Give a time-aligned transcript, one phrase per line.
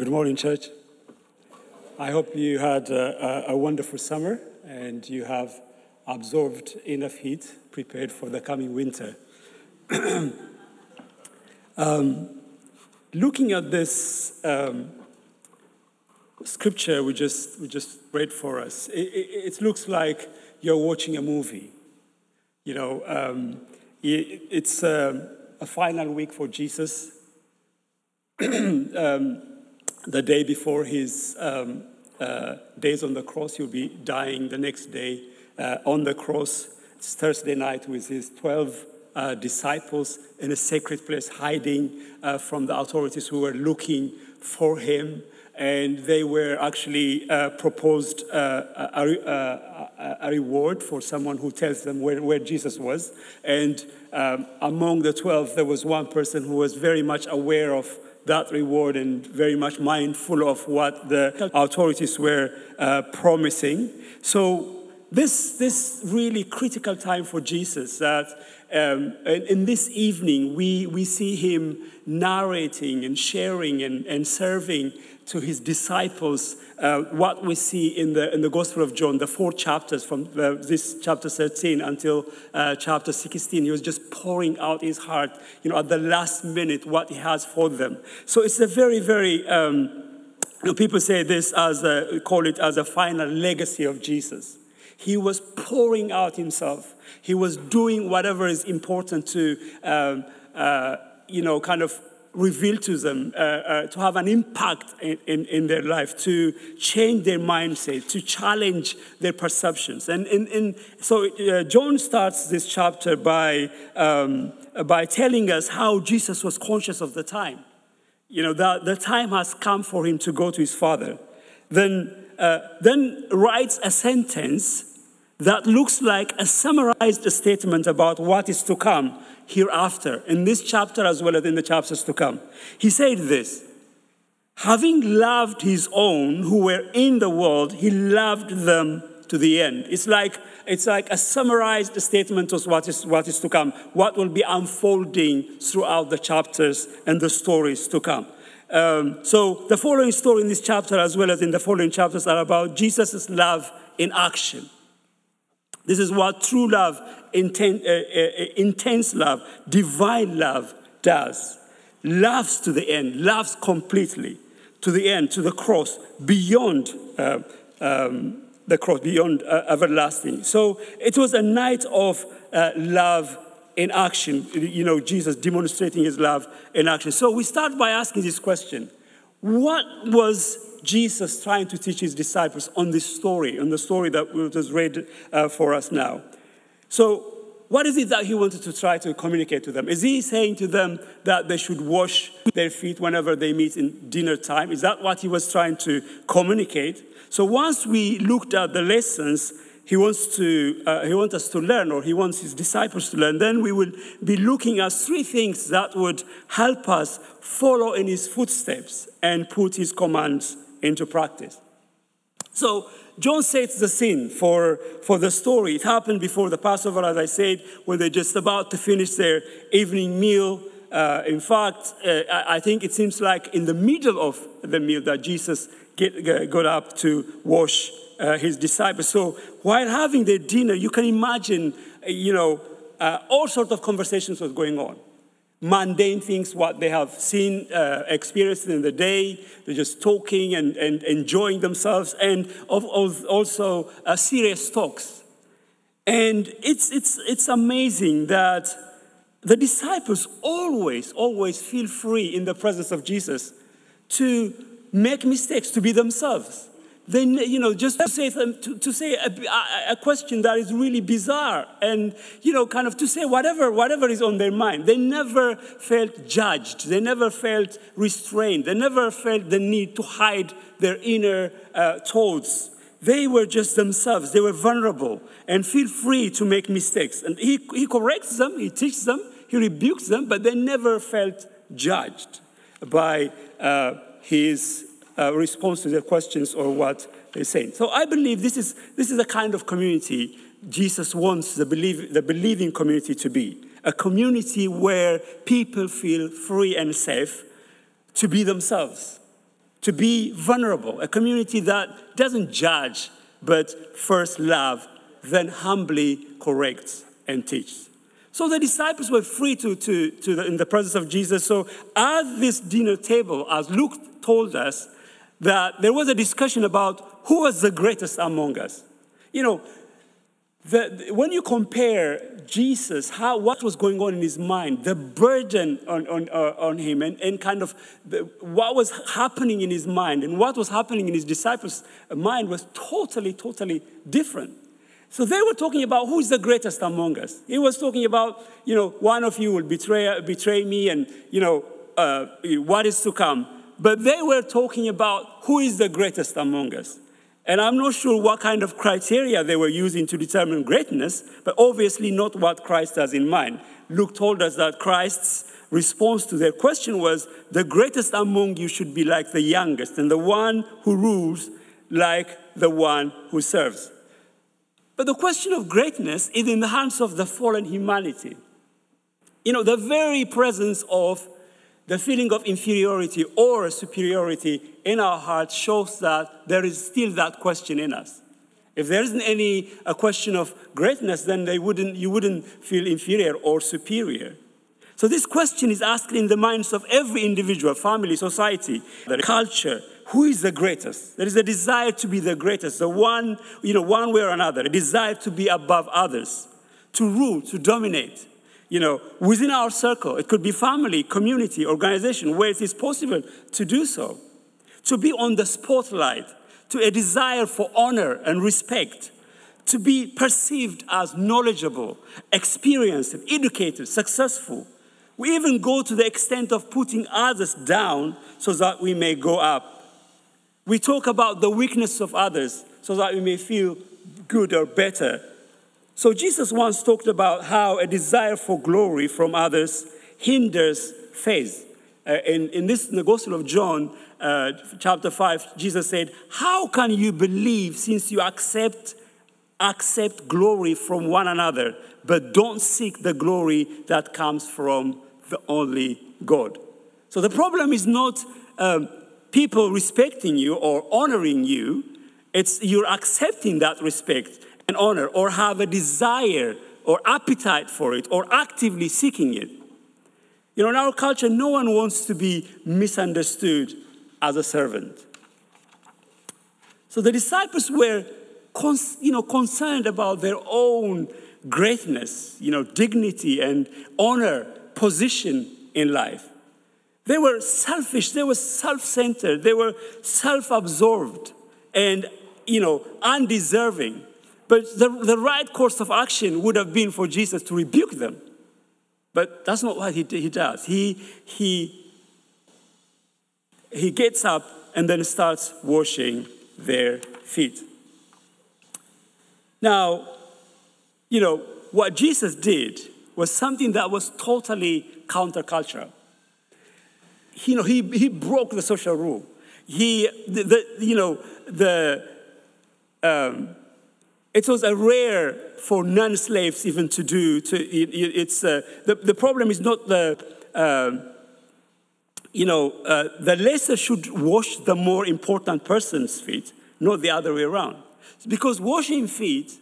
[0.00, 0.68] Good morning, church.
[1.98, 5.60] I hope you had a, a, wonderful summer and you have
[6.06, 9.14] absorbed enough heat, prepared for the coming winter.
[11.76, 12.30] um,
[13.12, 14.88] looking at this um,
[16.44, 20.30] scripture we just, we just read for us, it, it, it looks like
[20.62, 21.72] you're watching a movie.
[22.64, 23.60] You know, um,
[24.02, 27.12] it, it's a, a, final week for Jesus.
[28.40, 29.49] Um,
[30.06, 31.84] the day before his um,
[32.20, 33.56] uh, days on the cross.
[33.56, 35.22] He'll be dying the next day
[35.58, 36.68] uh, on the cross.
[36.96, 42.66] It's Thursday night with his 12 uh, disciples in a sacred place, hiding uh, from
[42.66, 45.22] the authorities who were looking for him.
[45.54, 51.82] And they were actually uh, proposed uh, a, a, a, reward for someone who tells
[51.82, 53.12] them where, where Jesus was.
[53.44, 57.94] And um, among the 12, there was one person who was very much aware of
[58.26, 63.90] that reward and very much mindful of what the authorities were uh, promising.
[64.22, 64.76] So,
[65.12, 68.26] this, this really critical time for Jesus that
[68.72, 74.92] um, in, in, this evening we, we see him narrating and sharing and, and serving
[75.30, 79.28] to his disciples uh, what we see in the, in the Gospel of John, the
[79.28, 83.62] four chapters from uh, this chapter 13 until uh, chapter 16.
[83.62, 85.30] He was just pouring out his heart,
[85.62, 87.98] you know, at the last minute what he has for them.
[88.26, 89.82] So it's a very, very, um,
[90.64, 94.58] you know, people say this as a, call it as a final legacy of Jesus.
[94.96, 96.96] He was pouring out himself.
[97.22, 100.24] He was doing whatever is important to, um,
[100.56, 100.96] uh,
[101.28, 101.96] you know, kind of
[102.32, 106.52] reveal to them, uh, uh, to have an impact in, in, in, their life, to
[106.78, 110.08] change their mindset, to challenge their perceptions.
[110.08, 114.52] And, and, so uh, John starts this chapter by, um,
[114.86, 117.60] by telling us how Jesus was conscious of the time.
[118.28, 121.18] You know, that the time has come for him to go to his father.
[121.68, 124.84] Then, uh, then writes a sentence
[125.38, 129.18] that looks like a summarized statement about what is to come
[129.50, 132.40] hereafter, in this chapter as well as in the chapters to come.
[132.78, 133.64] He said this
[134.56, 139.86] Having loved his own who were in the world, he loved them to the end.
[139.88, 144.16] It's like, it's like a summarized statement of what is, what is to come, what
[144.16, 148.26] will be unfolding throughout the chapters and the stories to come.
[148.68, 152.26] Um, so, the following story in this chapter, as well as in the following chapters,
[152.26, 154.68] are about Jesus' love in action.
[155.86, 157.00] This is what true love,
[157.32, 161.58] intense, uh, uh, intense love, divine love does.
[162.02, 164.38] Loves to the end, loves completely,
[164.80, 167.40] to the end, to the cross, beyond uh,
[167.80, 170.42] um, the cross, beyond uh, everlasting.
[170.44, 173.38] So it was a night of uh, love
[173.76, 177.12] in action, you know, Jesus demonstrating his love in action.
[177.12, 178.90] So we start by asking this question
[179.40, 184.32] What was Jesus trying to teach his disciples on this story, on the story that
[184.34, 186.22] was read uh, for us now.
[186.90, 187.36] So,
[187.68, 189.88] what is it that he wanted to try to communicate to them?
[189.88, 194.10] Is he saying to them that they should wash their feet whenever they meet in
[194.10, 194.72] dinner time?
[194.72, 197.04] Is that what he was trying to communicate?
[197.28, 199.52] So, once we looked at the lessons,
[199.84, 203.16] he wants, to, uh, he wants us to learn, or he wants his disciples to
[203.16, 203.92] learn, then we will
[204.24, 209.76] be looking at three things that would help us follow in his footsteps and put
[209.76, 211.60] his commands into practice.
[212.52, 212.90] So,
[213.20, 215.76] John sets the scene for, for the story.
[215.76, 219.42] It happened before the Passover, as I said, when they're just about to finish their
[219.72, 220.62] evening meal.
[220.90, 225.02] Uh, in fact, uh, I think it seems like in the middle of the meal
[225.02, 229.08] that Jesus get, got up to wash uh, his disciples.
[229.08, 229.32] So
[229.62, 232.60] while having their dinner, you can imagine, uh, you know,
[232.98, 234.96] uh, all sorts of conversations was going on.
[235.60, 239.44] Mundane things, what they have seen, uh, experienced in the day.
[239.66, 245.22] They're just talking and, and enjoying themselves, and of, of also uh, serious talks.
[246.06, 248.74] And it's, it's, it's amazing that
[249.42, 253.52] the disciples always, always feel free in the presence of Jesus
[254.10, 254.54] to
[254.92, 256.69] make mistakes, to be themselves.
[257.10, 259.34] Then, you know, just to say, to, to say a,
[259.90, 264.08] a, question that is really bizarre and, you know, kind of to say whatever, whatever
[264.08, 264.86] is on their mind.
[264.86, 266.86] They never felt judged.
[266.86, 268.66] They never felt restrained.
[268.66, 272.70] They never felt the need to hide their inner uh, thoughts.
[273.02, 274.30] They were just themselves.
[274.30, 277.24] They were vulnerable and feel free to make mistakes.
[277.24, 281.44] And he, he corrects them, he teaches them, he rebukes them, but they never felt
[281.74, 282.38] judged
[282.86, 284.89] by uh, his
[285.20, 287.72] uh, response to their questions or what they're saying.
[287.72, 290.38] So I believe this is, this is a kind of community
[290.68, 296.76] Jesus wants the, believe, the believing community to be a community where people feel free
[296.76, 297.44] and safe
[298.14, 299.20] to be themselves,
[299.80, 303.10] to be vulnerable, a community that doesn't judge
[303.42, 304.86] but first love,
[305.22, 307.88] then humbly corrects and teaches.
[308.32, 311.44] So the disciples were free to, to, to the, in the presence of Jesus.
[311.44, 314.88] So at this dinner table, as Luke told us,
[315.40, 318.82] that there was a discussion about who was the greatest among us.
[319.32, 319.60] You know,
[320.64, 325.80] the, when you compare Jesus, how, what was going on in his mind, the burden
[325.88, 329.86] on, on, uh, on him, and, and kind of the, what was happening in his
[329.86, 331.82] mind and what was happening in his disciples'
[332.14, 334.52] mind was totally, totally different.
[335.08, 337.40] So they were talking about who is the greatest among us.
[337.46, 341.40] He was talking about, you know, one of you will betray, betray me and, you
[341.40, 341.64] know,
[341.96, 343.59] uh, what is to come.
[343.80, 346.98] But they were talking about who is the greatest among us.
[347.46, 351.54] And I'm not sure what kind of criteria they were using to determine greatness, but
[351.56, 353.60] obviously not what Christ has in mind.
[353.88, 358.94] Luke told us that Christ's response to their question was the greatest among you should
[358.94, 361.48] be like the youngest, and the one who rules
[361.88, 363.90] like the one who serves.
[364.96, 368.36] But the question of greatness is in the hands of the fallen humanity.
[369.44, 371.26] You know, the very presence of
[371.90, 377.40] the feeling of inferiority or superiority in our hearts shows that there is still that
[377.40, 378.20] question in us.
[378.76, 383.34] If there isn't any a question of greatness, then they wouldn't, you wouldn't feel inferior
[383.34, 384.36] or superior.
[384.94, 389.80] So this question is asked in the minds of every individual, family, society, the culture.
[390.10, 391.16] Who is the greatest?
[391.16, 394.30] There is a desire to be the greatest, the one, you know, one way or
[394.30, 396.46] another, a desire to be above others,
[396.92, 398.28] to rule, to dominate
[398.70, 400.16] you know, within our circle.
[400.16, 403.22] It could be family, community, organization, where it is possible
[403.52, 404.16] to do so.
[404.84, 406.26] To be on the spotlight,
[406.70, 409.10] to a desire for honor and respect,
[409.66, 411.98] to be perceived as knowledgeable,
[412.32, 414.66] experienced, educated, successful.
[415.16, 419.38] We even go to the extent of putting others down so that we may go
[419.38, 419.84] up.
[420.64, 423.76] We talk about the weakness of others so that we may feel
[424.28, 425.20] good or better
[426.00, 429.84] so Jesus once talked about how a desire for glory from others
[430.16, 431.66] hinders faith.
[432.06, 436.68] Uh, in, in this in the Gospel of John, uh, chapter 5, Jesus said, How
[436.68, 438.94] can you believe since you accept,
[439.60, 446.00] accept glory from one another, but don't seek the glory that comes from the only
[446.24, 446.56] God?
[447.10, 448.24] So the problem is not
[448.56, 448.88] um,
[449.32, 451.84] people respecting you or honoring you,
[452.32, 454.38] it's you're accepting that respect
[454.70, 459.50] and honor or have a desire or appetite for it or actively seeking it.
[460.54, 463.74] You know, in our culture, no one wants to be misunderstood
[464.22, 465.04] as a servant.
[466.88, 468.04] So the disciples were,
[469.00, 471.08] you know, concerned about their own
[471.48, 474.44] greatness, you know, dignity and honor,
[474.76, 476.28] position in life.
[477.06, 481.32] They were selfish, they were self centered, they were self absorbed
[481.74, 482.08] and,
[482.46, 484.06] you know, undeserving.
[484.50, 488.20] But the, the right course of action would have been for Jesus to rebuke them.
[489.14, 490.66] But that's not what he, he does.
[490.66, 491.94] He, he,
[493.70, 496.26] he gets up and then starts washing
[496.58, 497.60] their feet.
[499.62, 500.08] Now,
[501.10, 501.36] you know,
[501.70, 502.80] what Jesus did
[503.14, 505.92] was something that was totally countercultural.
[507.44, 509.24] You know, he, he broke the social rule.
[509.68, 512.04] He, the, the you know, the,
[513.04, 513.54] um,
[514.32, 517.40] it was a rare for non-slaves even to do.
[517.40, 520.16] To, it, it's, uh, the, the problem is not the,
[520.54, 520.92] uh,
[522.32, 527.34] you know, uh, the lesser should wash the more important person's feet, not the other
[527.34, 527.76] way around.
[528.28, 529.52] Because washing feet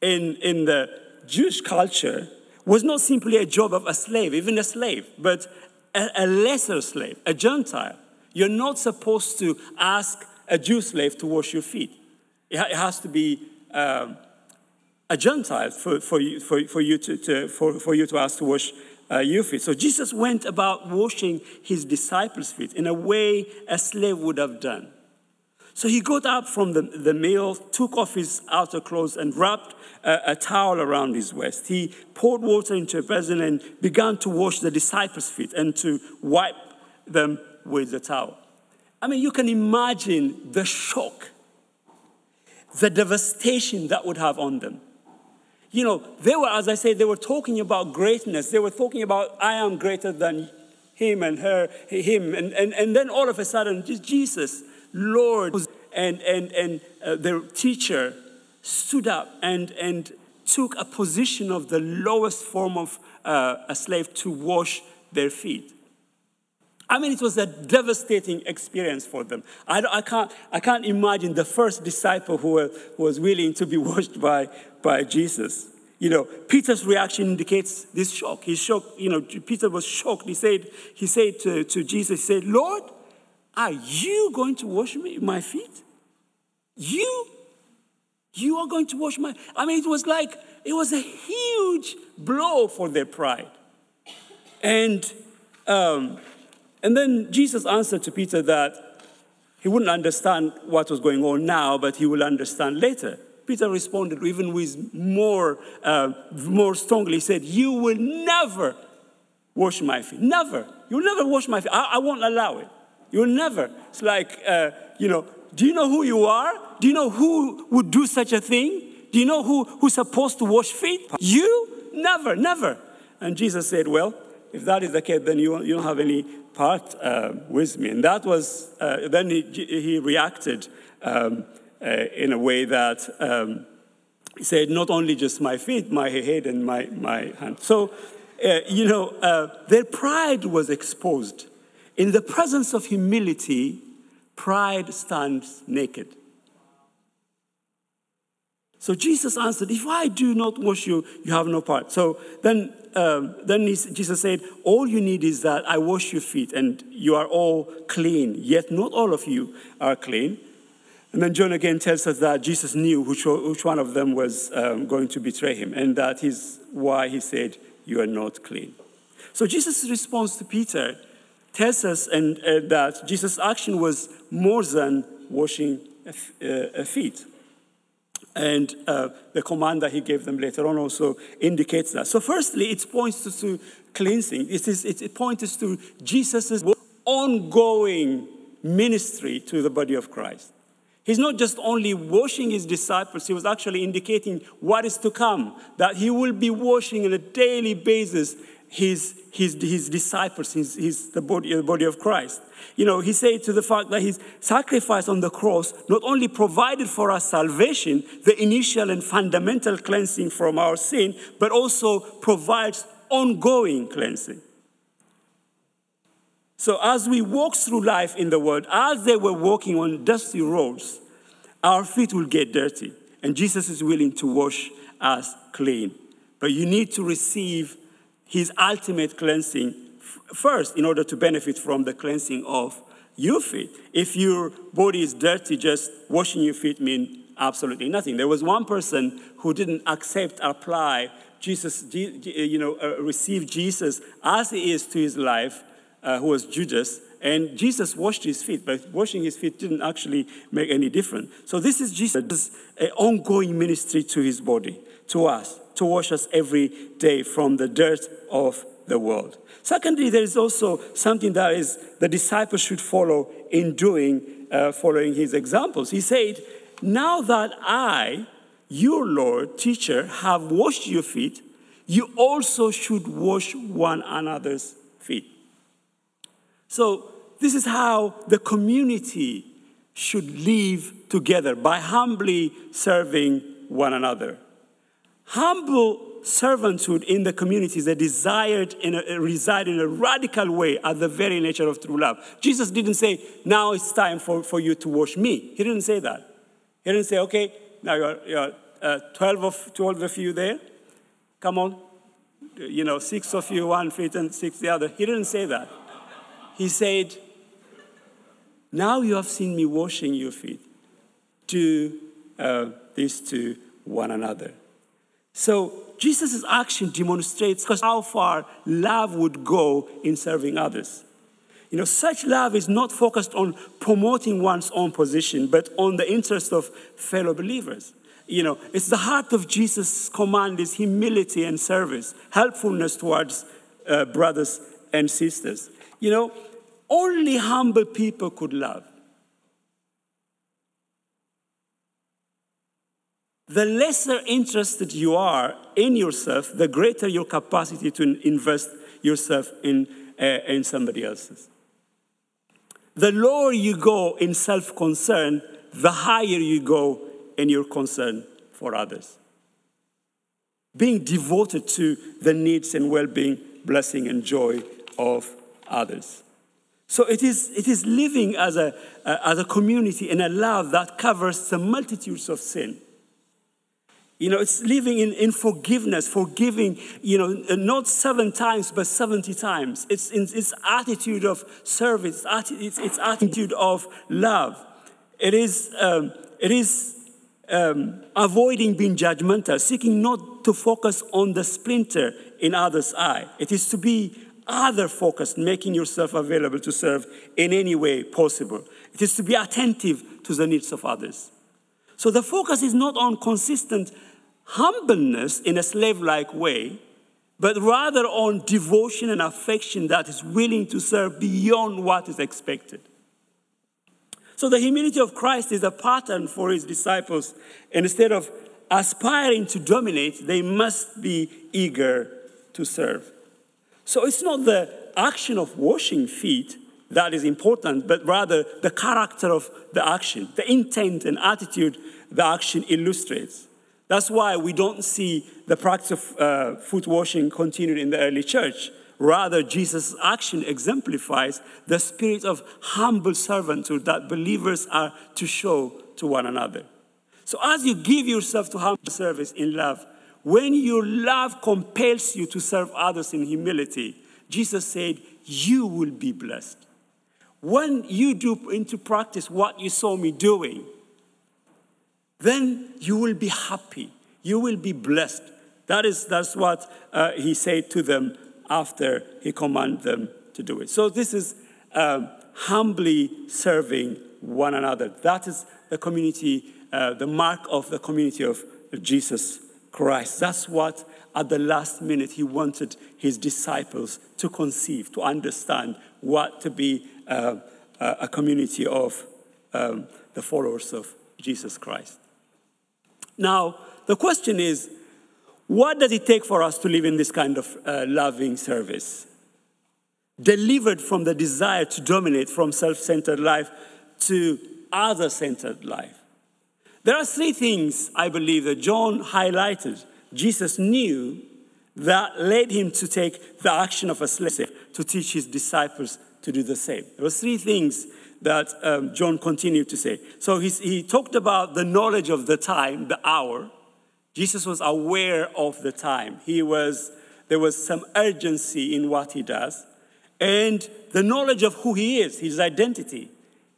[0.00, 0.88] in, in the
[1.26, 2.28] Jewish culture
[2.64, 5.46] was not simply a job of a slave, even a slave, but
[5.94, 7.96] a, a lesser slave, a Gentile.
[8.32, 11.90] You're not supposed to ask a Jew slave to wash your feet.
[12.50, 14.16] It, it has to be um,
[15.08, 18.38] a Gentile for, for, you, for, for, you to, to, for, for you to ask
[18.38, 18.72] to wash
[19.10, 19.62] uh, your feet.
[19.62, 24.60] So Jesus went about washing his disciples' feet in a way a slave would have
[24.60, 24.92] done.
[25.74, 29.74] So he got up from the, the meal, took off his outer clothes, and wrapped
[30.02, 31.68] a, a towel around his waist.
[31.68, 36.00] He poured water into a basin and began to wash the disciples' feet and to
[36.22, 36.54] wipe
[37.06, 38.38] them with the towel.
[39.02, 41.28] I mean, you can imagine the shock,
[42.80, 44.80] the devastation that would have on them.
[45.70, 48.50] You know, they were, as I said, they were talking about greatness.
[48.50, 50.50] They were talking about, I am greater than
[50.94, 52.34] him and her, him.
[52.34, 55.54] And, and, and then all of a sudden, Jesus, Lord,
[55.94, 58.14] and, and, and uh, their teacher
[58.62, 60.12] stood up and, and
[60.46, 65.75] took a position of the lowest form of uh, a slave to wash their feet.
[66.88, 69.42] I mean, it was a devastating experience for them.
[69.66, 74.20] I, I, can't, I can't imagine the first disciple who, was willing to be washed
[74.20, 74.48] by,
[74.82, 75.66] by Jesus.
[75.98, 78.44] You know, Peter's reaction indicates this shock.
[78.44, 80.26] He's shocked, you know, Peter was shocked.
[80.26, 82.82] He said, he said to, to Jesus, he said, Lord,
[83.56, 85.82] are you going to wash me, my feet?
[86.76, 87.26] You?
[88.34, 89.34] You are going to wash my.
[89.56, 93.48] I mean, it was like, it was a huge blow for their pride.
[94.62, 95.10] And
[95.66, 96.18] um,
[96.82, 98.74] and then Jesus answered to Peter that
[99.60, 103.18] he wouldn't understand what was going on now, but he will understand later.
[103.46, 107.14] Peter responded even with more, uh, more strongly.
[107.14, 108.76] He said, You will never
[109.54, 110.20] wash my feet.
[110.20, 110.66] Never.
[110.88, 111.72] You'll never wash my feet.
[111.72, 112.68] I, I won't allow it.
[113.10, 113.70] You'll never.
[113.88, 116.52] It's like, uh, you know, do you know who you are?
[116.80, 118.92] Do you know who would do such a thing?
[119.12, 121.00] Do you know who, who's supposed to wash feet?
[121.20, 121.90] You?
[121.92, 122.76] Never, never.
[123.20, 124.12] And Jesus said, Well,
[124.56, 127.90] if that is the case, then you, you don't have any part uh, with me.
[127.90, 130.68] And that was, uh, then he, he reacted
[131.02, 131.44] um,
[131.80, 131.86] uh,
[132.16, 133.66] in a way that um,
[134.36, 137.60] he said, not only just my feet, my head and my, my hand.
[137.60, 137.92] So,
[138.44, 141.46] uh, you know, uh, their pride was exposed.
[141.96, 143.82] In the presence of humility,
[144.34, 146.08] pride stands naked.
[148.78, 151.90] So Jesus answered, If I do not wash you, you have no part.
[151.90, 156.52] So then um, then Jesus said, All you need is that I wash your feet
[156.52, 160.38] and you are all clean, yet not all of you are clean.
[161.12, 164.50] And then John again tells us that Jesus knew which, which one of them was
[164.52, 168.74] um, going to betray him, and that is why he said, You are not clean.
[169.32, 170.96] So Jesus' response to Peter
[171.52, 177.24] tells us and, uh, that Jesus' action was more than washing uh, feet.
[178.36, 182.06] And uh, the command that he gave them later on also indicates that.
[182.06, 183.58] So, firstly, it points to,
[183.94, 184.50] cleansing.
[184.50, 186.62] It, is, it points to Jesus'
[187.06, 188.28] ongoing
[188.62, 190.52] ministry to the body of Christ.
[191.02, 195.58] He's not just only washing his disciples, he was actually indicating what is to come,
[195.78, 198.34] that he will be washing on a daily basis
[198.68, 202.40] his, his, his disciples, his, his, the, body, the body of Christ.
[202.74, 206.28] You know, he said to the fact that his sacrifice on the cross not only
[206.28, 212.86] provided for us salvation, the initial and fundamental cleansing from our sin, but also provides
[213.08, 214.40] ongoing cleansing.
[216.58, 220.40] So, as we walk through life in the world, as they were walking on dusty
[220.40, 221.00] roads,
[221.62, 222.92] our feet will get dirty,
[223.22, 224.70] and Jesus is willing to wash
[225.00, 225.94] us clean.
[226.40, 227.76] But you need to receive
[228.26, 229.74] his ultimate cleansing
[230.34, 232.82] first in order to benefit from the cleansing of
[233.14, 233.70] your feet.
[233.92, 238.16] If your body is dirty, just washing your feet means absolutely nothing.
[238.16, 244.50] There was one person who didn't accept, apply Jesus, you know, uh, receive Jesus as
[244.50, 245.62] he is to his life,
[246.02, 247.00] uh, who was Judas.
[247.20, 251.30] And Jesus washed his feet, but washing his feet didn't actually make any difference.
[251.44, 252.50] So this is Jesus'
[252.96, 254.78] ongoing ministry to his body,
[255.08, 256.68] to us to wash us every
[256.98, 259.38] day from the dirt of the world.
[259.62, 265.14] Secondly, there is also something that is the disciples should follow in doing, uh, following
[265.14, 265.90] his examples.
[265.90, 266.40] He said,
[266.82, 268.26] Now that I,
[268.68, 271.42] your Lord, teacher, have washed your feet,
[271.86, 275.26] you also should wash one another's feet.
[276.68, 279.44] So, this is how the community
[279.94, 284.38] should live together by humbly serving one another.
[285.26, 290.98] Humble servanthood in the community is desired in a, reside in a radical way at
[290.98, 292.18] the very nature of true love.
[292.40, 295.52] Jesus didn't say, now it's time for, for you to wash me.
[295.54, 296.34] He didn't say that.
[296.84, 297.52] He didn't say, okay,
[297.82, 298.52] now you're, you're
[298.82, 300.58] uh, 12, of, 12 of you there.
[301.40, 301.76] Come on,
[302.56, 304.88] you know, six of you, one feet, and six the other.
[304.88, 305.68] He didn't say that.
[306.56, 307.14] He said,
[308.72, 310.60] Now you have seen me washing your feet.
[311.46, 311.98] Do
[312.38, 314.52] uh, this to one another.
[315.38, 321.04] So Jesus' action demonstrates how far love would go in serving others.
[321.68, 326.10] You know, such love is not focused on promoting one's own position, but on the
[326.10, 327.92] interest of fellow believers.
[328.26, 333.44] You know, it's the heart of Jesus' command is humility and service, helpfulness towards
[333.86, 334.58] uh, brothers
[334.94, 335.68] and sisters.
[336.00, 336.32] You know,
[336.88, 338.84] only humble people could love.
[343.48, 348.70] The lesser interested you are in yourself, the greater your capacity to invest
[349.02, 349.86] yourself in,
[350.20, 351.48] uh, in somebody else's.
[352.94, 357.00] The lower you go in self concern, the higher you go
[357.38, 359.16] in your concern for others.
[360.76, 364.62] Being devoted to the needs and well being, blessing, and joy
[364.98, 365.30] of
[365.68, 366.22] others.
[366.88, 368.74] So it is, it is living as a,
[369.04, 372.80] uh, as a community in a love that covers the multitudes of sin
[374.18, 379.34] you know, it's living in, in forgiveness, forgiving, you know, not seven times, but 70
[379.34, 379.86] times.
[379.90, 384.64] It's in its attitude of service, it's, its attitude of love.
[385.18, 386.96] It is, um, it is
[387.50, 393.26] um, avoiding being judgmental, seeking not to focus on the splinter in others' eye.
[393.38, 397.04] It is to be other focused, making yourself available to serve
[397.36, 398.64] in any way possible.
[398.94, 401.32] It is to be attentive to the needs of others.
[401.96, 403.90] So the focus is not on consistent
[404.46, 406.78] humbleness in a slave like way,
[407.38, 412.80] but rather on devotion and affection that is willing to serve beyond what is expected.
[414.36, 417.34] So the humility of Christ is a pattern for his disciples.
[417.72, 418.30] Instead of
[418.70, 422.10] aspiring to dominate, they must be eager
[422.52, 423.10] to serve.
[423.84, 426.56] So it's not the action of washing feet
[426.90, 431.78] that is important, but rather the character of the action, the intent and attitude
[432.10, 433.45] the action illustrates.
[433.88, 438.22] That's why we don't see the practice of uh, foot washing continued in the early
[438.22, 438.70] church.
[438.98, 446.06] Rather, Jesus' action exemplifies the spirit of humble servanthood that believers are to show to
[446.06, 446.64] one another.
[447.24, 449.84] So, as you give yourself to humble service in love,
[450.22, 453.96] when your love compels you to serve others in humility,
[454.28, 456.58] Jesus said, You will be blessed.
[457.40, 460.64] When you do into practice what you saw me doing,
[462.18, 463.92] then you will be happy.
[464.22, 465.22] You will be blessed.
[465.66, 468.16] That is, that's what uh, he said to them
[468.48, 470.70] after he commanded them to do it.
[470.70, 471.34] So this is
[471.72, 474.88] um, humbly serving one another.
[474.88, 478.42] That is the community, uh, the mark of the community of
[478.82, 479.40] Jesus
[479.72, 480.20] Christ.
[480.20, 486.40] That's what at the last minute he wanted his disciples to conceive, to understand what
[486.42, 487.36] to be uh,
[487.80, 489.06] a community of
[489.52, 491.98] um, the followers of Jesus Christ.
[493.18, 494.70] Now, the question is
[495.46, 499.06] what does it take for us to live in this kind of uh, loving service?
[500.20, 503.50] Delivered from the desire to dominate from self centered life
[504.00, 504.38] to
[504.72, 505.98] other centered life.
[506.82, 509.84] There are three things I believe that John highlighted.
[510.12, 511.22] Jesus knew
[511.76, 516.32] that led him to take the action of a slave to teach his disciples to
[516.32, 516.84] do the same.
[516.96, 517.86] There were three things
[518.26, 520.00] that um, John continued to say.
[520.18, 523.52] So he talked about the knowledge of the time, the hour.
[524.14, 526.18] Jesus was aware of the time.
[526.26, 526.90] He was,
[527.28, 529.64] there was some urgency in what he does.
[530.20, 533.12] And the knowledge of who he is, his identity.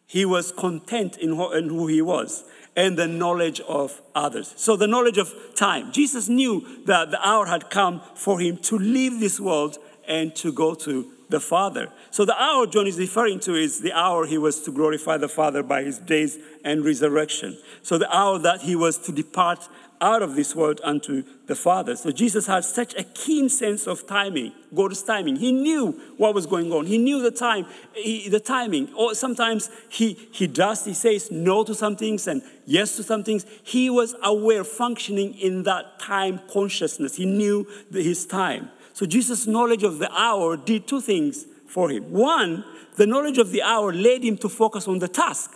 [0.07, 2.45] He was content in who, in who he was.
[2.77, 4.53] And the knowledge of others.
[4.57, 5.93] So, the knowledge of time.
[5.93, 10.53] Jesus knew that the hour had come for him to leave this world and to
[10.53, 11.93] go to the Father.
[12.11, 15.29] So the hour John is referring to is the hour he was to glorify the
[15.29, 17.59] Father by his days and resurrection.
[17.83, 19.69] So the hour that he was to depart
[20.01, 21.97] out of this world unto the Father.
[21.97, 25.37] So Jesus had such a keen sense of timing, God's timing.
[25.37, 26.87] He knew what was going on.
[26.87, 28.93] He knew the time, he, the timing.
[28.95, 33.25] Or sometimes he, he does, he says no to some things and yes to some
[33.25, 33.45] things.
[33.63, 37.17] He was aware, functioning in that time consciousness.
[37.17, 38.71] He knew his time.
[38.99, 42.11] So Jesus' knowledge of the hour did two things for him.
[42.11, 42.65] One,
[42.97, 45.55] the knowledge of the hour led him to focus on the task.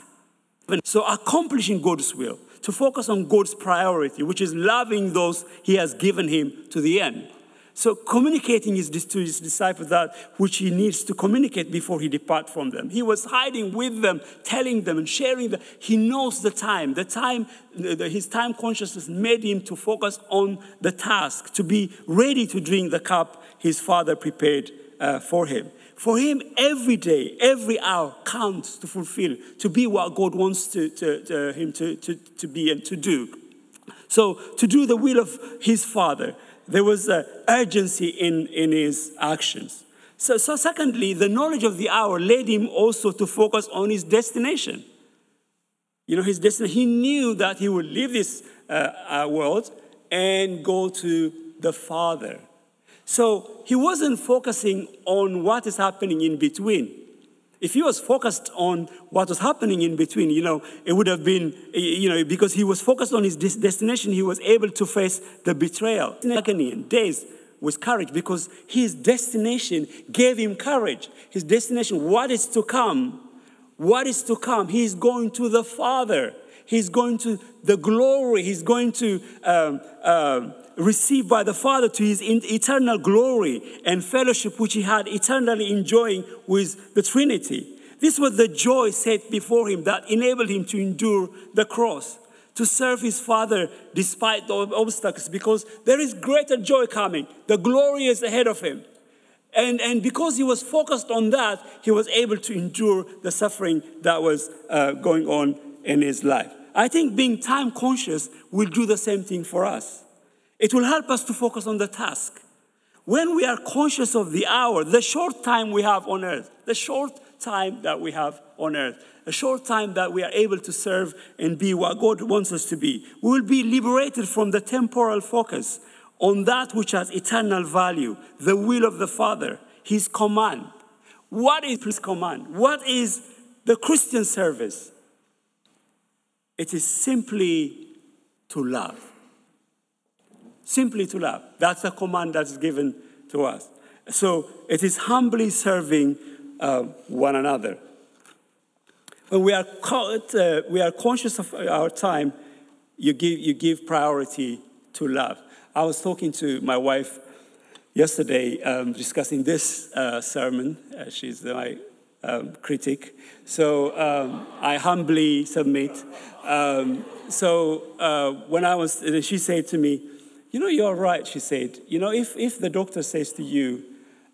[0.85, 5.93] So accomplishing God's will, to focus on God's priority, which is loving those he has
[5.93, 7.33] given him to the end.
[7.75, 12.51] So communicating is to his disciples that which he needs to communicate before he depart
[12.51, 12.91] from them.
[12.91, 15.61] He was hiding with them, telling them and sharing them.
[15.79, 16.95] He knows the time.
[16.95, 22.47] The time, his time consciousness made him to focus on the task, to be ready
[22.49, 25.71] to drink the cup his father prepared uh, for him.
[25.97, 30.89] For him, every day, every hour counts to fulfill, to be what God wants to,
[30.91, 33.39] to, to him to, to, to be and to do.
[34.09, 36.35] So, to do the will of his father
[36.73, 39.85] there was an urgency in, in his actions.
[40.17, 44.05] So, so, secondly, the knowledge of the hour led him also to focus on his
[44.05, 44.85] destination.
[46.07, 46.75] You know, his destination.
[46.75, 49.71] He knew that he would leave this uh, uh, world
[50.11, 52.39] and go to the Father.
[53.05, 57.02] So he wasn't focusing on what is happening in between.
[57.63, 61.23] If he was focused on what was happening in between, you know, it would have
[61.23, 65.21] been, you know, because he was focused on his destination, he was able to face
[65.45, 67.25] the betrayal, agony, and days
[67.61, 71.09] with courage because his destination gave him courage.
[71.31, 73.31] His destination, what is to come,
[73.77, 76.35] what is to come, he's going to the Father.
[76.67, 78.43] He's going to the glory.
[78.43, 84.59] He's going to um, um, received by the Father to his eternal glory and fellowship
[84.59, 87.79] which he had eternally enjoying with the Trinity.
[88.01, 92.19] This was the joy set before him that enabled him to endure the cross,
[92.57, 97.27] to serve his Father despite the obstacles, because there is greater joy coming.
[97.47, 98.85] The glory is ahead of him.
[99.55, 103.83] And, and because he was focused on that, he was able to endure the suffering
[104.01, 106.51] that was uh, going on in his life.
[106.75, 110.03] I think being time conscious will do the same thing for us.
[110.63, 112.41] It will help us to focus on the task.
[113.05, 116.75] When we are conscious of the hour, the short time we have on earth, the
[116.75, 120.73] short time that we have on earth, a short time that we are able to
[120.73, 124.61] serve and be what God wants us to be, we will be liberated from the
[124.61, 125.81] temporal focus
[126.21, 130.69] on that which has eternal value, the will of the Father, His command.
[131.29, 132.55] What is His command?
[132.55, 133.21] What is
[133.65, 134.93] the Christian service?
[136.57, 137.97] It is simply
[138.51, 139.12] to love
[140.73, 141.43] simply to love.
[141.59, 142.95] That's the command that's given
[143.31, 143.69] to us.
[144.09, 146.17] So it is humbly serving
[146.59, 147.79] uh, one another.
[149.29, 152.33] When we are, caught, uh, we are conscious of our time,
[152.97, 154.61] you give, you give priority
[154.95, 155.39] to love.
[155.75, 157.19] I was talking to my wife
[157.95, 160.77] yesterday um, discussing this uh, sermon.
[160.97, 161.77] Uh, she's my
[162.23, 163.15] um, critic.
[163.45, 166.03] So um, I humbly submit.
[166.45, 170.09] Um, so uh, when I was, she said to me,
[170.53, 171.81] you know, you're right, she said.
[171.89, 173.83] You know, if, if the doctor says to you,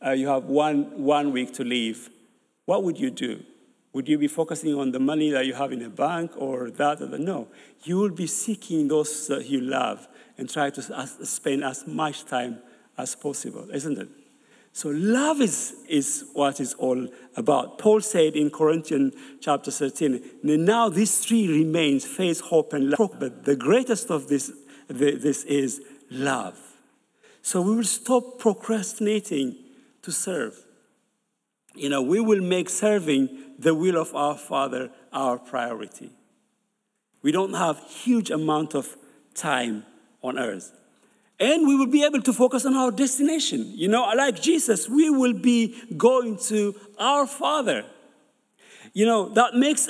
[0.04, 2.10] uh, you have one, one week to live,
[2.66, 3.42] what would you do?
[3.92, 7.00] Would you be focusing on the money that you have in a bank or that
[7.00, 7.48] or the, no?
[7.84, 12.58] You will be seeking those that you love and try to spend as much time
[12.98, 14.08] as possible, isn't it?
[14.72, 17.78] So love is, is what it's all about.
[17.78, 23.16] Paul said in Corinthians chapter 13, now these three remains, faith, hope, and love.
[23.18, 24.52] But the greatest of this,
[24.88, 26.58] this is love.
[27.42, 29.56] So we will stop procrastinating
[30.02, 30.58] to serve.
[31.74, 36.10] You know, we will make serving the will of our Father our priority.
[37.22, 38.96] We don't have huge amount of
[39.34, 39.84] time
[40.22, 40.72] on earth.
[41.40, 43.72] And we will be able to focus on our destination.
[43.74, 47.84] You know, like Jesus, we will be going to our Father.
[48.94, 49.88] You know, that makes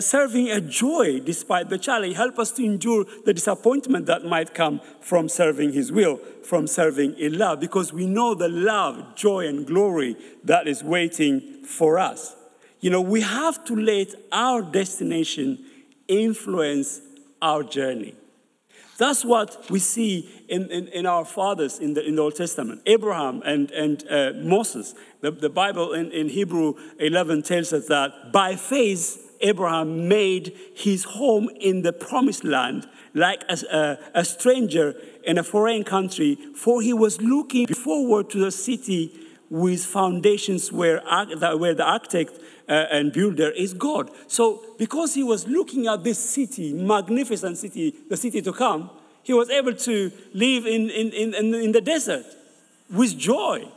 [0.00, 2.16] serving a joy despite the challenge.
[2.16, 7.18] Help us to endure the disappointment that might come from serving His will, from serving
[7.18, 12.36] in love, because we know the love, joy, and glory that is waiting for us.
[12.80, 15.64] You know, we have to let our destination
[16.06, 17.00] influence
[17.40, 18.14] our journey.
[18.96, 22.82] That's what we see in, in, in, our fathers in the, in the Old Testament
[22.86, 24.94] Abraham and, and uh, Moses.
[25.20, 31.04] The, the Bible in, in Hebrew 11 tells us that by faith, Abraham made his
[31.04, 36.80] home in the promised land like a, a, a stranger in a foreign country, for
[36.80, 39.12] he was looking forward to the city
[39.50, 44.10] with foundations where, where the architect uh, Uh, and builder is God.
[44.26, 48.88] So, because he was looking at this city, magnificent city, the city to come,
[49.22, 52.24] he was able to live in, in, in, in the desert
[52.90, 53.68] with joy.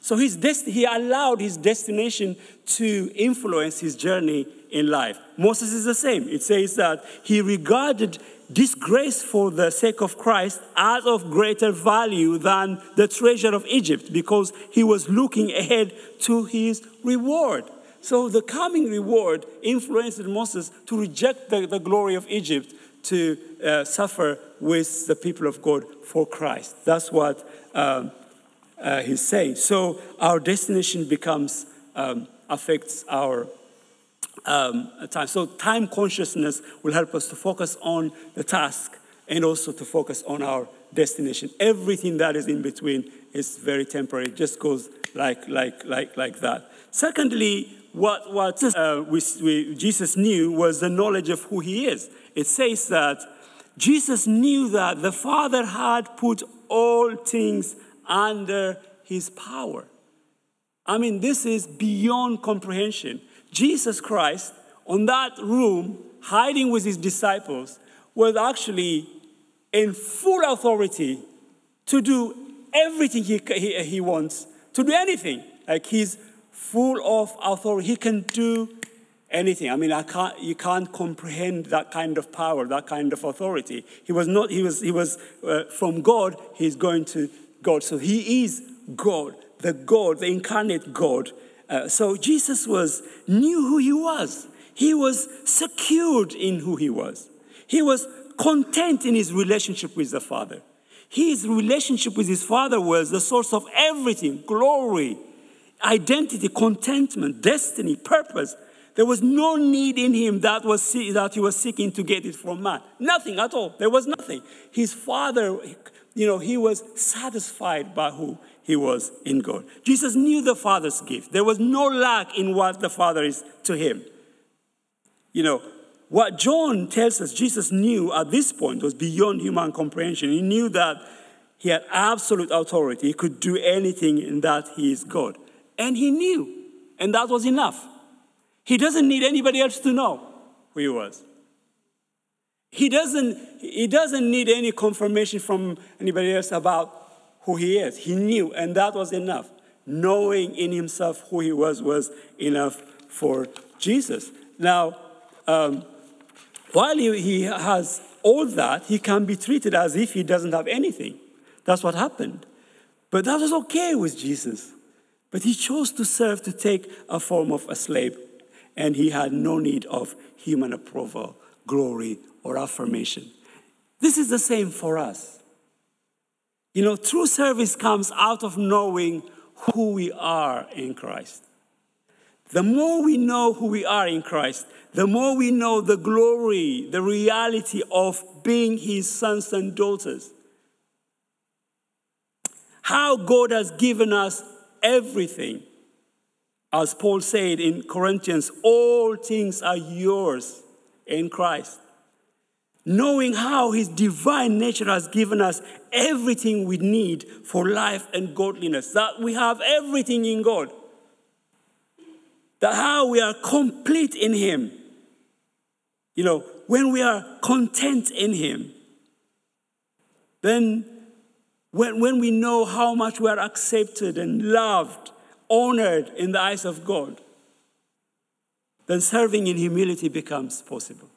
[0.00, 5.18] So his dest- he allowed his destination to influence his journey in life.
[5.36, 6.28] Moses is the same.
[6.28, 8.18] It says that he regarded
[8.52, 14.12] disgrace for the sake of Christ as of greater value than the treasure of Egypt
[14.12, 17.64] because he was looking ahead to his reward.
[18.06, 23.84] So the coming reward influenced Moses to reject the, the glory of Egypt to uh,
[23.84, 26.84] suffer with the people of God for Christ.
[26.84, 28.12] That's what um,
[28.80, 29.56] uh, he's saying.
[29.56, 31.66] So our destination becomes,
[31.96, 33.48] um, affects our
[34.44, 35.26] um, time.
[35.26, 40.22] So time consciousness will help us to focus on the task and also to focus
[40.28, 41.50] on our destination.
[41.58, 44.26] Everything that is in between is very temporary.
[44.26, 46.70] It just goes like, like, like, like that.
[46.92, 52.10] Secondly, what, what uh, we, we, Jesus knew was the knowledge of who he is.
[52.34, 53.16] It says that
[53.78, 57.74] Jesus knew that the Father had put all things
[58.06, 59.86] under his power.
[60.84, 63.22] I mean, this is beyond comprehension.
[63.50, 64.52] Jesus Christ,
[64.84, 67.78] on that room, hiding with his disciples,
[68.14, 69.08] was actually
[69.72, 71.22] in full authority
[71.86, 72.34] to do
[72.74, 75.42] everything he, he, he wants, to do anything.
[75.66, 76.18] Like he's
[76.56, 77.88] full of authority.
[77.88, 78.68] He can do
[79.30, 79.70] anything.
[79.70, 83.84] I mean, I can't, you can't comprehend that kind of power, that kind of authority.
[84.04, 87.28] He was not, he was, he was uh, from God, he's going to
[87.62, 87.82] God.
[87.82, 88.62] So he is
[88.94, 91.30] God, the God, the incarnate God.
[91.68, 94.46] Uh, so Jesus was, knew who he was.
[94.74, 97.28] He was secured in who he was.
[97.66, 98.06] He was
[98.38, 100.62] content in his relationship with the Father.
[101.08, 105.18] His relationship with his Father was the source of everything glory,
[105.84, 108.56] identity, contentment, destiny, purpose.
[108.94, 112.34] There was no need in him that, was, that he was seeking to get it
[112.34, 112.80] from man.
[112.98, 113.74] Nothing at all.
[113.78, 114.42] There was nothing.
[114.70, 115.58] His Father,
[116.14, 119.64] you know, he was satisfied by who he was in God.
[119.84, 121.32] Jesus knew the Father's gift.
[121.32, 124.02] There was no lack in what the Father is to him.
[125.32, 125.62] You know,
[126.08, 130.30] what John tells us Jesus knew at this point was beyond human comprehension.
[130.30, 130.96] He knew that
[131.58, 133.08] he had absolute authority.
[133.08, 135.36] He could do anything in that he is God.
[135.78, 136.64] And he knew,
[136.98, 137.84] and that was enough.
[138.64, 140.26] He doesn't need anybody else to know
[140.72, 141.22] who he was.
[142.70, 146.92] He doesn't, he doesn't need any confirmation from anybody else about
[147.42, 147.96] who he is.
[147.96, 149.50] He knew, and that was enough.
[149.86, 153.46] Knowing in himself who he was was enough for
[153.78, 154.30] Jesus.
[154.58, 154.96] Now,
[155.46, 155.84] um,
[156.72, 160.66] while he, he has all that, he can be treated as if he doesn't have
[160.66, 161.18] anything.
[161.64, 162.44] That's what happened.
[163.10, 164.72] But that was okay with Jesus.
[165.30, 168.16] But he chose to serve, to take a form of a slave,
[168.76, 171.36] and he had no need of human approval,
[171.66, 173.30] glory, or affirmation.
[174.00, 175.40] This is the same for us.
[176.74, 179.22] You know, true service comes out of knowing
[179.54, 181.44] who we are in Christ.
[182.50, 186.88] The more we know who we are in Christ, the more we know the glory,
[186.90, 190.30] the reality of being His sons and daughters.
[192.82, 194.42] How God has given us
[194.82, 195.62] everything.
[196.72, 200.62] As Paul said in Corinthians, all things are yours
[201.06, 201.80] in Christ.
[202.84, 205.60] Knowing how his divine nature has given us
[205.92, 210.70] everything we need for life and godliness, that we have everything in God
[212.60, 214.72] that how we are complete in Him.
[216.14, 218.72] You know, when we are content in Him,
[220.42, 220.84] then
[221.76, 225.10] when, when we know how much we are accepted and loved,
[225.50, 227.20] honored in the eyes of God,
[228.86, 231.10] then serving in humility becomes possible.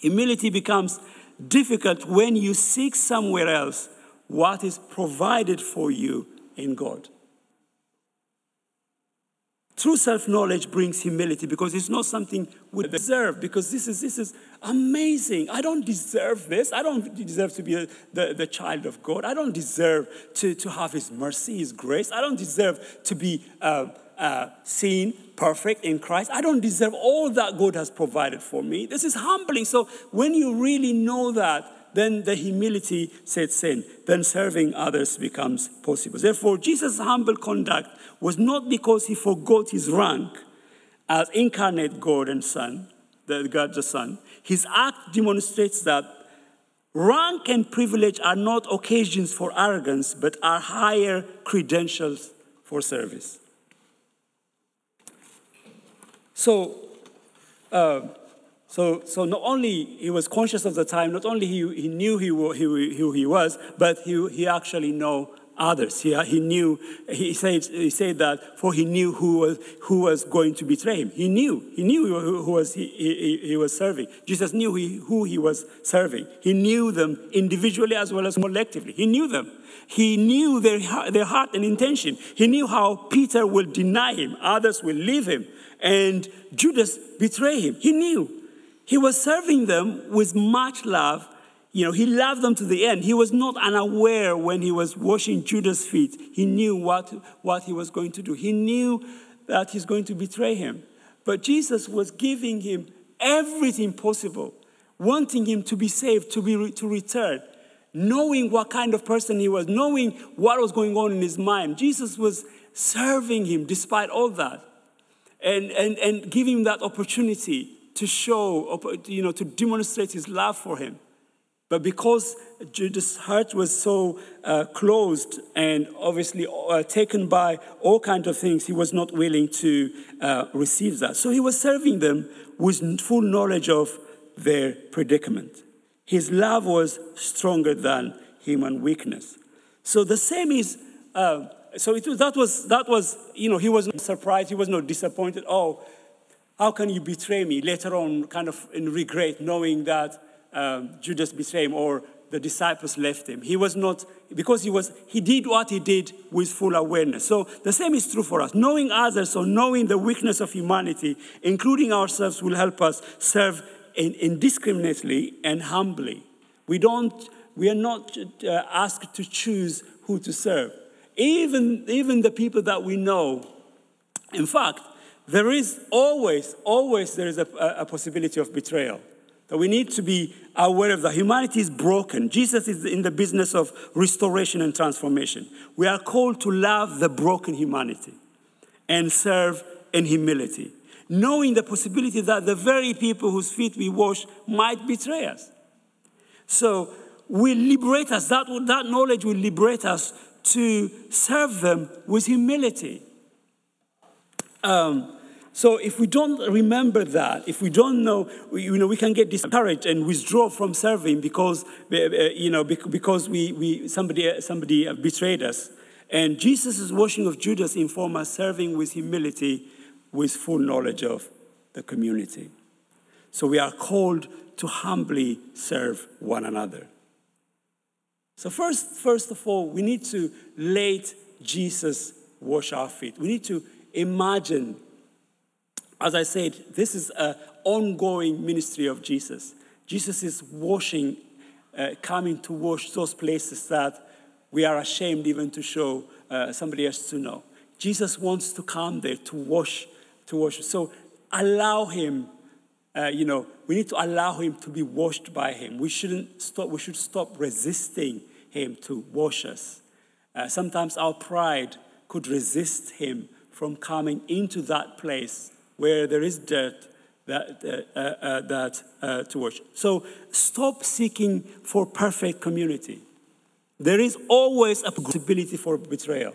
[0.00, 0.98] Humility becomes
[1.46, 3.88] difficult when you seek somewhere else
[4.26, 7.08] what is provided for you in God.
[9.78, 14.18] True self knowledge brings humility because it's not something we deserve, because this is, this
[14.18, 15.48] is amazing.
[15.50, 16.72] I don't deserve this.
[16.72, 19.24] I don't deserve to be a, the, the child of God.
[19.24, 22.10] I don't deserve to, to have His mercy, His grace.
[22.10, 23.86] I don't deserve to be uh,
[24.18, 26.32] uh, seen perfect in Christ.
[26.32, 28.86] I don't deserve all that God has provided for me.
[28.86, 29.64] This is humbling.
[29.64, 33.84] So when you really know that, then the humility sets in.
[34.06, 36.18] Then serving others becomes possible.
[36.18, 37.88] Therefore, Jesus' humble conduct
[38.20, 40.30] was not because he forgot his rank
[41.08, 42.88] as incarnate God and Son,
[43.26, 44.18] the God the Son.
[44.42, 46.04] His act demonstrates that
[46.94, 52.30] rank and privilege are not occasions for arrogance, but are higher credentials
[52.64, 53.38] for service.
[56.34, 56.76] So,
[57.72, 58.00] uh,
[58.68, 62.18] so, so not only he was conscious of the time, not only he, he knew
[62.18, 66.02] he, he, who he was, but he, he actually know others.
[66.02, 66.78] He, he knew,
[67.08, 70.96] he said, he said that for he knew who was, who was going to betray
[71.00, 71.10] him.
[71.10, 74.06] He knew, he knew who, who was he, he, he, was serving.
[74.26, 76.26] Jesus knew he, who he was serving.
[76.42, 78.92] He knew them individually as well as collectively.
[78.92, 79.50] He knew them.
[79.86, 82.18] He knew their, their heart and intention.
[82.34, 85.46] He knew how Peter will deny him, others will leave him,
[85.80, 87.76] and Judas betray him.
[87.80, 88.37] He knew.
[88.88, 91.28] He was serving them with much love.
[91.72, 93.04] You know, he loved them to the end.
[93.04, 96.18] He was not unaware when he was washing Judas' feet.
[96.32, 98.32] He knew what, what he was going to do.
[98.32, 99.06] He knew
[99.46, 100.84] that he's going to betray him.
[101.26, 102.86] But Jesus was giving him
[103.20, 104.54] everything possible,
[104.96, 107.42] wanting him to be saved, to, be, to return,
[107.92, 111.76] knowing what kind of person he was, knowing what was going on in his mind.
[111.76, 114.64] Jesus was serving him despite all that
[115.42, 120.56] and, and, and giving him that opportunity to show, you know, to demonstrate his love
[120.56, 120.98] for him.
[121.68, 122.34] But because
[122.72, 128.66] Judas' heart was so uh, closed and obviously uh, taken by all kinds of things,
[128.66, 131.16] he was not willing to uh, receive that.
[131.16, 133.90] So he was serving them with full knowledge of
[134.36, 135.62] their predicament.
[136.06, 139.36] His love was stronger than human weakness.
[139.82, 140.78] So the same is,
[141.14, 144.54] uh, so it was, that was, that was, you know, he was not surprised, he
[144.54, 145.44] was not disappointed.
[145.46, 145.82] Oh,
[146.58, 147.60] how can you betray me?
[147.60, 150.20] Later on, kind of in regret, knowing that
[150.52, 153.42] um, Judas betrayed him or the disciples left him.
[153.42, 157.26] He was not, because he was, he did what he did with full awareness.
[157.26, 158.54] So the same is true for us.
[158.54, 163.62] Knowing others or knowing the weakness of humanity, including ourselves, will help us serve
[163.94, 166.24] indiscriminately and humbly.
[166.66, 170.72] We don't, we are not uh, asked to choose who to serve.
[171.16, 173.48] Even, even the people that we know.
[174.32, 174.80] In fact,
[175.28, 177.46] there is always, always there is a,
[177.78, 179.00] a possibility of betrayal
[179.48, 182.28] that we need to be aware of that humanity is broken.
[182.28, 185.48] Jesus is in the business of restoration and transformation.
[185.76, 188.14] We are called to love the broken humanity
[188.88, 189.62] and serve
[189.92, 190.72] in humility,
[191.08, 195.50] knowing the possibility that the very people whose feet we wash might betray us.
[196.46, 196.94] So,
[197.28, 198.28] will liberate us.
[198.28, 200.12] That, that knowledge will liberate us
[200.44, 203.02] to serve them with humility.
[204.64, 205.17] Um,
[205.52, 209.30] so if we don't remember that, if we don't know, you know, we can get
[209.30, 214.92] discouraged and withdraw from serving because, uh, uh, you know, because we, we somebody, somebody
[214.94, 215.70] betrayed us.
[216.10, 219.68] And Jesus' washing of Judas informs us serving with humility,
[220.12, 221.28] with full knowledge of
[221.72, 222.50] the community.
[223.30, 226.86] So we are called to humbly serve one another.
[228.36, 233.18] So first, first of all, we need to let Jesus wash our feet.
[233.18, 234.76] We need to imagine
[236.00, 237.34] as I said, this is an
[237.64, 239.54] ongoing ministry of Jesus.
[239.86, 241.16] Jesus is washing,
[241.76, 244.08] uh, coming to wash those places that
[244.50, 247.42] we are ashamed even to show uh, somebody else to know.
[247.78, 249.86] Jesus wants to come there to wash,
[250.26, 250.64] to wash.
[250.64, 250.92] So
[251.32, 252.28] allow him,
[252.96, 255.78] uh, you know, we need to allow him to be washed by him.
[255.78, 259.82] We shouldn't stop, we should stop resisting him to wash us.
[260.34, 261.76] Uh, sometimes our pride
[262.08, 266.88] could resist him from coming into that place where there is dirt
[267.26, 269.60] that, uh, uh, uh, that uh, to wash.
[269.74, 273.02] So stop seeking for perfect community.
[273.78, 276.34] There is always a possibility for betrayal.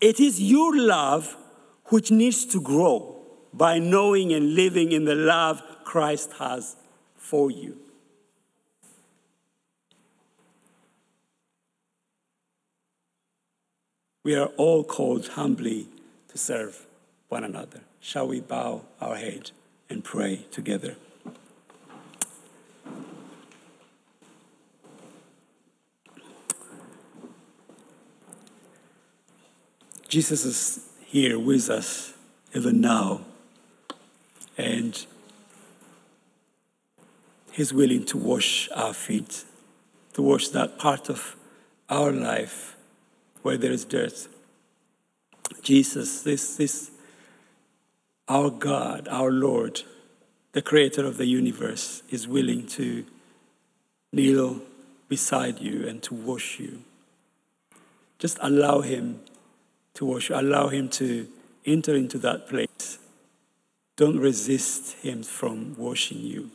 [0.00, 1.36] It is your love
[1.86, 3.20] which needs to grow
[3.52, 6.76] by knowing and living in the love Christ has
[7.16, 7.76] for you.
[14.24, 15.88] We are all called humbly
[16.28, 16.86] to serve
[17.32, 17.80] one another.
[17.98, 19.52] Shall we bow our heads
[19.88, 20.96] and pray together?
[30.06, 32.12] Jesus is here with us
[32.54, 33.22] even now,
[34.58, 35.06] and
[37.50, 39.44] He's willing to wash our feet,
[40.12, 41.34] to wash that part of
[41.88, 42.76] our life
[43.40, 44.28] where there is dirt.
[45.62, 46.91] Jesus, this, this
[48.32, 49.82] our God, our Lord,
[50.52, 53.04] the creator of the universe, is willing to
[54.10, 54.62] kneel
[55.06, 56.82] beside you and to wash you.
[58.18, 59.20] Just allow Him
[59.92, 61.28] to wash you, allow Him to
[61.66, 62.98] enter into that place.
[63.96, 66.50] Don't resist Him from washing you.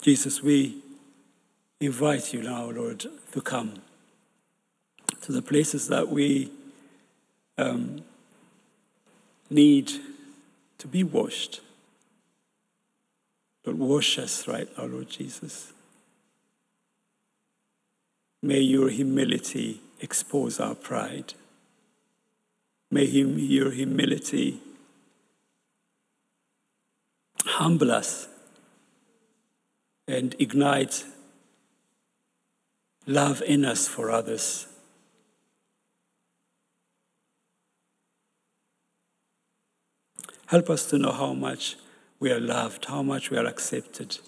[0.00, 0.82] Jesus, we
[1.80, 3.82] invite you now, Lord, to come
[5.22, 6.50] to the places that we
[7.58, 8.02] um,
[9.50, 9.90] need
[10.78, 11.60] to be washed.
[13.64, 15.72] But wash us right now, Lord Jesus.
[18.42, 21.34] May your humility expose our pride.
[22.90, 24.60] May your humility
[27.44, 28.26] humble us
[30.08, 31.04] and ignite
[33.06, 34.66] love in us for others.
[40.52, 41.78] Help us to know how much
[42.20, 44.18] we are loved, how much we are accepted,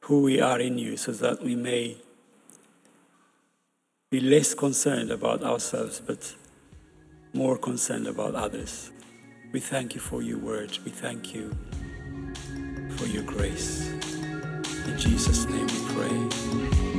[0.00, 1.96] who we are in you, so that we may
[4.10, 6.34] be less concerned about ourselves, but
[7.32, 8.90] more concerned about others.
[9.50, 10.76] We thank you for your word.
[10.84, 11.56] We thank you
[12.98, 13.88] for your grace.
[14.86, 16.93] In Jesus' name we pray.